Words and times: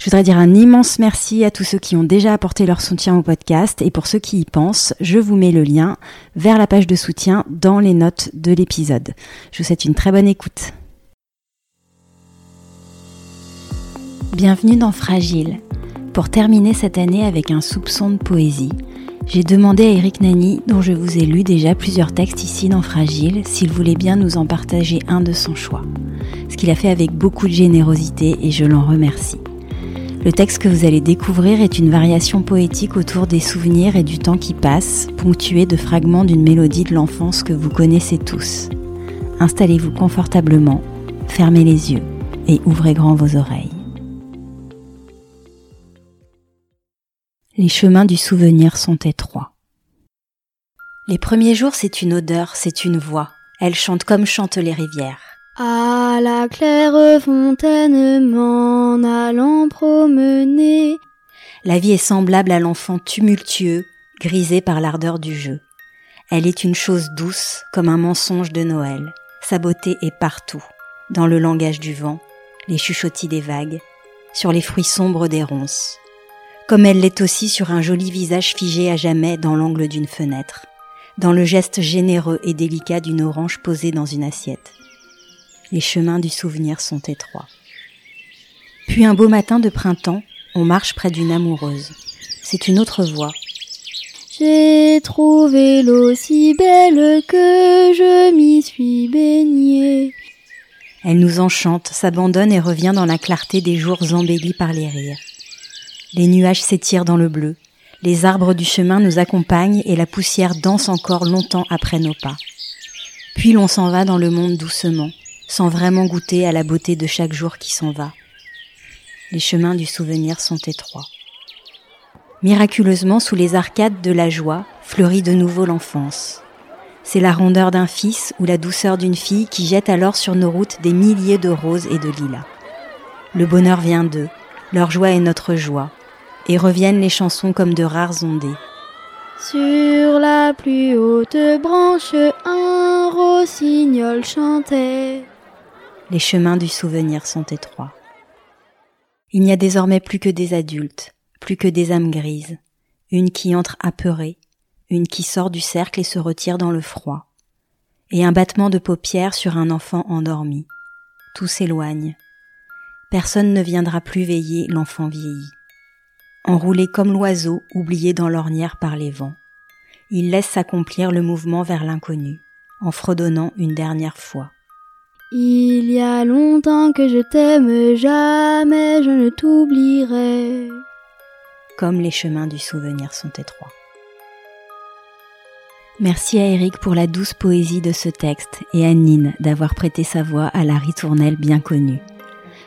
Je 0.00 0.06
voudrais 0.06 0.22
dire 0.22 0.38
un 0.38 0.54
immense 0.54 0.98
merci 0.98 1.44
à 1.44 1.50
tous 1.50 1.62
ceux 1.62 1.78
qui 1.78 1.94
ont 1.94 2.04
déjà 2.04 2.32
apporté 2.32 2.64
leur 2.64 2.80
soutien 2.80 3.18
au 3.18 3.22
podcast 3.22 3.82
et 3.82 3.90
pour 3.90 4.06
ceux 4.06 4.18
qui 4.18 4.40
y 4.40 4.44
pensent, 4.46 4.94
je 4.98 5.18
vous 5.18 5.36
mets 5.36 5.52
le 5.52 5.62
lien 5.62 5.98
vers 6.36 6.56
la 6.56 6.66
page 6.66 6.86
de 6.86 6.96
soutien 6.96 7.44
dans 7.50 7.80
les 7.80 7.92
notes 7.92 8.30
de 8.32 8.52
l'épisode. 8.52 9.10
Je 9.52 9.58
vous 9.58 9.64
souhaite 9.64 9.84
une 9.84 9.94
très 9.94 10.10
bonne 10.10 10.26
écoute. 10.26 10.72
Bienvenue 14.34 14.76
dans 14.76 14.90
Fragile. 14.90 15.58
Pour 16.14 16.30
terminer 16.30 16.72
cette 16.72 16.96
année 16.96 17.26
avec 17.26 17.50
un 17.50 17.60
soupçon 17.60 18.08
de 18.08 18.16
poésie, 18.16 18.72
j'ai 19.26 19.42
demandé 19.42 19.84
à 19.84 19.90
Eric 19.90 20.22
Nani, 20.22 20.62
dont 20.66 20.80
je 20.80 20.94
vous 20.94 21.18
ai 21.18 21.26
lu 21.26 21.44
déjà 21.44 21.74
plusieurs 21.74 22.14
textes 22.14 22.42
ici 22.42 22.70
dans 22.70 22.80
Fragile, 22.80 23.42
s'il 23.44 23.70
voulait 23.70 23.96
bien 23.96 24.16
nous 24.16 24.38
en 24.38 24.46
partager 24.46 25.00
un 25.08 25.20
de 25.20 25.34
son 25.34 25.54
choix. 25.54 25.82
Ce 26.48 26.56
qu'il 26.56 26.70
a 26.70 26.74
fait 26.74 26.88
avec 26.88 27.12
beaucoup 27.12 27.48
de 27.48 27.52
générosité 27.52 28.38
et 28.40 28.50
je 28.50 28.64
l'en 28.64 28.86
remercie. 28.86 29.36
Le 30.22 30.32
texte 30.32 30.58
que 30.58 30.68
vous 30.68 30.84
allez 30.84 31.00
découvrir 31.00 31.62
est 31.62 31.78
une 31.78 31.90
variation 31.90 32.42
poétique 32.42 32.98
autour 32.98 33.26
des 33.26 33.40
souvenirs 33.40 33.96
et 33.96 34.02
du 34.02 34.18
temps 34.18 34.36
qui 34.36 34.52
passe, 34.52 35.06
ponctué 35.16 35.64
de 35.64 35.78
fragments 35.78 36.26
d'une 36.26 36.42
mélodie 36.42 36.84
de 36.84 36.94
l'enfance 36.94 37.42
que 37.42 37.54
vous 37.54 37.70
connaissez 37.70 38.18
tous. 38.18 38.68
Installez-vous 39.38 39.92
confortablement, 39.92 40.82
fermez 41.26 41.64
les 41.64 41.92
yeux 41.92 42.02
et 42.46 42.60
ouvrez 42.66 42.92
grand 42.92 43.14
vos 43.14 43.34
oreilles. 43.34 43.70
Les 47.56 47.68
chemins 47.68 48.04
du 48.04 48.18
souvenir 48.18 48.76
sont 48.76 48.96
étroits. 48.96 49.52
Les 51.08 51.18
premiers 51.18 51.54
jours, 51.54 51.74
c'est 51.74 52.02
une 52.02 52.12
odeur, 52.12 52.56
c'est 52.56 52.84
une 52.84 52.98
voix. 52.98 53.30
Elle 53.58 53.74
chante 53.74 54.04
comme 54.04 54.26
chantent 54.26 54.58
les 54.58 54.74
rivières. 54.74 55.29
À 55.62 56.20
la 56.22 56.48
claire 56.48 57.20
fontaine 57.20 58.30
m'en 58.30 59.04
allant 59.04 59.68
promener. 59.68 60.96
La 61.64 61.78
vie 61.78 61.92
est 61.92 61.98
semblable 61.98 62.50
à 62.50 62.60
l'enfant 62.60 62.98
tumultueux, 62.98 63.84
grisé 64.22 64.62
par 64.62 64.80
l'ardeur 64.80 65.18
du 65.18 65.38
jeu. 65.38 65.60
Elle 66.30 66.46
est 66.46 66.64
une 66.64 66.74
chose 66.74 67.10
douce 67.14 67.62
comme 67.74 67.90
un 67.90 67.98
mensonge 67.98 68.52
de 68.52 68.64
Noël. 68.64 69.12
Sa 69.42 69.58
beauté 69.58 69.98
est 70.00 70.18
partout, 70.18 70.64
dans 71.10 71.26
le 71.26 71.38
langage 71.38 71.78
du 71.78 71.92
vent, 71.92 72.20
les 72.66 72.78
chuchotis 72.78 73.28
des 73.28 73.42
vagues, 73.42 73.80
sur 74.32 74.52
les 74.52 74.62
fruits 74.62 74.82
sombres 74.82 75.28
des 75.28 75.42
ronces. 75.42 75.98
Comme 76.68 76.86
elle 76.86 77.00
l'est 77.00 77.20
aussi 77.20 77.50
sur 77.50 77.70
un 77.70 77.82
joli 77.82 78.10
visage 78.10 78.54
figé 78.54 78.90
à 78.90 78.96
jamais 78.96 79.36
dans 79.36 79.56
l'angle 79.56 79.88
d'une 79.88 80.08
fenêtre, 80.08 80.64
dans 81.18 81.32
le 81.32 81.44
geste 81.44 81.82
généreux 81.82 82.40
et 82.44 82.54
délicat 82.54 83.00
d'une 83.00 83.20
orange 83.20 83.58
posée 83.58 83.90
dans 83.90 84.06
une 84.06 84.24
assiette 84.24 84.72
les 85.72 85.80
chemins 85.80 86.18
du 86.18 86.28
souvenir 86.28 86.80
sont 86.80 87.00
étroits. 87.00 87.48
Puis 88.88 89.04
un 89.04 89.14
beau 89.14 89.28
matin 89.28 89.60
de 89.60 89.68
printemps, 89.68 90.22
on 90.54 90.64
marche 90.64 90.94
près 90.94 91.10
d'une 91.10 91.30
amoureuse. 91.30 91.92
C'est 92.42 92.68
une 92.68 92.78
autre 92.78 93.04
voix. 93.04 93.32
J'ai 94.38 95.00
trouvé 95.02 95.82
l'eau 95.82 96.14
si 96.14 96.54
belle 96.54 97.22
que 97.28 97.36
je 97.94 98.34
m'y 98.34 98.62
suis 98.62 99.08
baignée. 99.08 100.14
Elle 101.04 101.18
nous 101.18 101.40
enchante, 101.40 101.88
s'abandonne 101.88 102.52
et 102.52 102.60
revient 102.60 102.92
dans 102.94 103.06
la 103.06 103.18
clarté 103.18 103.60
des 103.60 103.76
jours 103.76 104.02
embellis 104.12 104.54
par 104.54 104.72
les 104.72 104.88
rires. 104.88 105.18
Les 106.14 106.26
nuages 106.26 106.62
s'étirent 106.62 107.04
dans 107.04 107.16
le 107.16 107.28
bleu, 107.28 107.56
les 108.02 108.24
arbres 108.24 108.54
du 108.54 108.64
chemin 108.64 108.98
nous 108.98 109.18
accompagnent 109.18 109.82
et 109.84 109.94
la 109.94 110.06
poussière 110.06 110.54
danse 110.54 110.88
encore 110.88 111.26
longtemps 111.26 111.66
après 111.68 111.98
nos 111.98 112.14
pas. 112.14 112.36
Puis 113.34 113.52
l'on 113.52 113.68
s'en 113.68 113.90
va 113.90 114.04
dans 114.06 114.16
le 114.16 114.30
monde 114.30 114.56
doucement, 114.56 115.10
sans 115.50 115.68
vraiment 115.68 116.06
goûter 116.06 116.46
à 116.46 116.52
la 116.52 116.62
beauté 116.62 116.94
de 116.94 117.08
chaque 117.08 117.32
jour 117.32 117.58
qui 117.58 117.72
s'en 117.72 117.90
va. 117.90 118.12
Les 119.32 119.40
chemins 119.40 119.74
du 119.74 119.84
souvenir 119.84 120.40
sont 120.40 120.58
étroits. 120.64 121.06
Miraculeusement, 122.44 123.18
sous 123.18 123.34
les 123.34 123.56
arcades 123.56 124.00
de 124.00 124.12
la 124.12 124.30
joie, 124.30 124.64
fleurit 124.80 125.22
de 125.22 125.32
nouveau 125.32 125.66
l'enfance. 125.66 126.40
C'est 127.02 127.18
la 127.18 127.32
rondeur 127.32 127.72
d'un 127.72 127.88
fils 127.88 128.32
ou 128.38 128.44
la 128.44 128.58
douceur 128.58 128.96
d'une 128.96 129.16
fille 129.16 129.48
qui 129.48 129.66
jette 129.66 129.88
alors 129.88 130.14
sur 130.14 130.36
nos 130.36 130.52
routes 130.52 130.80
des 130.82 130.92
milliers 130.92 131.38
de 131.38 131.48
roses 131.48 131.86
et 131.86 131.98
de 131.98 132.10
lilas. 132.10 132.46
Le 133.34 133.44
bonheur 133.44 133.80
vient 133.80 134.04
d'eux, 134.04 134.28
leur 134.72 134.92
joie 134.92 135.10
est 135.10 135.18
notre 135.18 135.56
joie, 135.56 135.90
et 136.46 136.58
reviennent 136.58 137.00
les 137.00 137.08
chansons 137.08 137.52
comme 137.52 137.74
de 137.74 137.84
rares 137.84 138.22
ondées. 138.22 138.54
Sur 139.40 140.20
la 140.20 140.54
plus 140.54 140.96
haute 140.96 141.36
branche, 141.60 142.14
un 142.44 143.10
rossignol 143.12 144.24
chantait 144.24 145.24
les 146.10 146.18
chemins 146.18 146.56
du 146.56 146.68
souvenir 146.68 147.24
sont 147.26 147.44
étroits. 147.44 147.94
Il 149.32 149.42
n'y 149.42 149.52
a 149.52 149.56
désormais 149.56 150.00
plus 150.00 150.18
que 150.18 150.28
des 150.28 150.54
adultes, 150.54 151.14
plus 151.40 151.56
que 151.56 151.68
des 151.68 151.92
âmes 151.92 152.10
grises, 152.10 152.58
une 153.12 153.30
qui 153.30 153.54
entre 153.54 153.76
apeurée, 153.80 154.38
une 154.90 155.06
qui 155.06 155.22
sort 155.22 155.50
du 155.50 155.60
cercle 155.60 156.00
et 156.00 156.04
se 156.04 156.18
retire 156.18 156.58
dans 156.58 156.72
le 156.72 156.80
froid, 156.80 157.32
et 158.10 158.24
un 158.24 158.32
battement 158.32 158.70
de 158.70 158.78
paupières 158.78 159.34
sur 159.34 159.56
un 159.56 159.70
enfant 159.70 160.04
endormi. 160.08 160.66
Tout 161.36 161.46
s'éloigne. 161.46 162.16
Personne 163.12 163.54
ne 163.54 163.62
viendra 163.62 164.00
plus 164.00 164.24
veiller 164.24 164.66
l'enfant 164.68 165.08
vieilli. 165.08 165.48
Enroulé 166.44 166.88
comme 166.88 167.12
l'oiseau 167.12 167.62
oublié 167.74 168.14
dans 168.14 168.28
l'ornière 168.28 168.78
par 168.78 168.96
les 168.96 169.10
vents, 169.10 169.34
il 170.10 170.30
laisse 170.30 170.48
s'accomplir 170.48 171.12
le 171.12 171.22
mouvement 171.22 171.62
vers 171.62 171.84
l'inconnu, 171.84 172.40
en 172.80 172.90
fredonnant 172.90 173.52
une 173.56 173.74
dernière 173.74 174.16
fois. 174.16 174.50
Il 175.32 175.88
y 175.88 176.00
a 176.00 176.24
longtemps 176.24 176.92
que 176.92 177.06
je 177.06 177.20
t'aime, 177.20 177.94
jamais 177.94 179.00
je 179.04 179.10
ne 179.10 179.28
t'oublierai. 179.28 180.68
Comme 181.78 182.00
les 182.00 182.10
chemins 182.10 182.48
du 182.48 182.58
souvenir 182.58 183.14
sont 183.14 183.30
étroits. 183.38 183.70
Merci 186.00 186.40
à 186.40 186.46
Eric 186.46 186.78
pour 186.78 186.96
la 186.96 187.06
douce 187.06 187.32
poésie 187.32 187.80
de 187.80 187.92
ce 187.92 188.08
texte 188.08 188.64
et 188.74 188.84
à 188.84 188.92
Nine 188.92 189.34
d'avoir 189.38 189.76
prêté 189.76 190.02
sa 190.02 190.24
voix 190.24 190.46
à 190.46 190.64
la 190.64 190.78
ritournelle 190.78 191.36
bien 191.36 191.60
connue. 191.60 192.00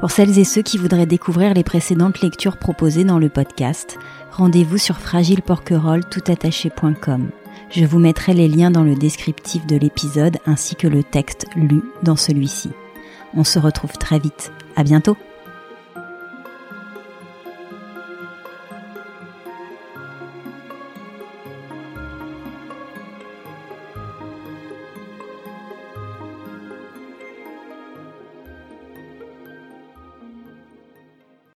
Pour 0.00 0.10
celles 0.10 0.38
et 0.38 0.44
ceux 0.44 0.62
qui 0.62 0.78
voudraient 0.78 1.04
découvrir 1.04 1.52
les 1.52 1.64
précédentes 1.64 2.22
lectures 2.22 2.56
proposées 2.56 3.04
dans 3.04 3.18
le 3.18 3.28
podcast, 3.28 3.98
rendez-vous 4.30 4.78
sur 4.78 4.96
fragileporquerolles.toutattaché.com. 4.96 7.28
Je 7.70 7.84
vous 7.84 7.98
mettrai 7.98 8.32
les 8.32 8.48
liens 8.48 8.70
dans 8.70 8.84
le 8.84 8.94
descriptif 8.94 9.66
de 9.66 9.76
l'épisode 9.76 10.38
ainsi 10.46 10.76
que 10.76 10.86
le 10.86 11.02
texte 11.02 11.46
lu 11.56 11.82
dans 12.02 12.16
celui-ci. 12.16 12.70
On 13.34 13.44
se 13.44 13.58
retrouve 13.58 13.92
très 13.92 14.18
vite. 14.18 14.52
À 14.76 14.84
bientôt! 14.84 15.16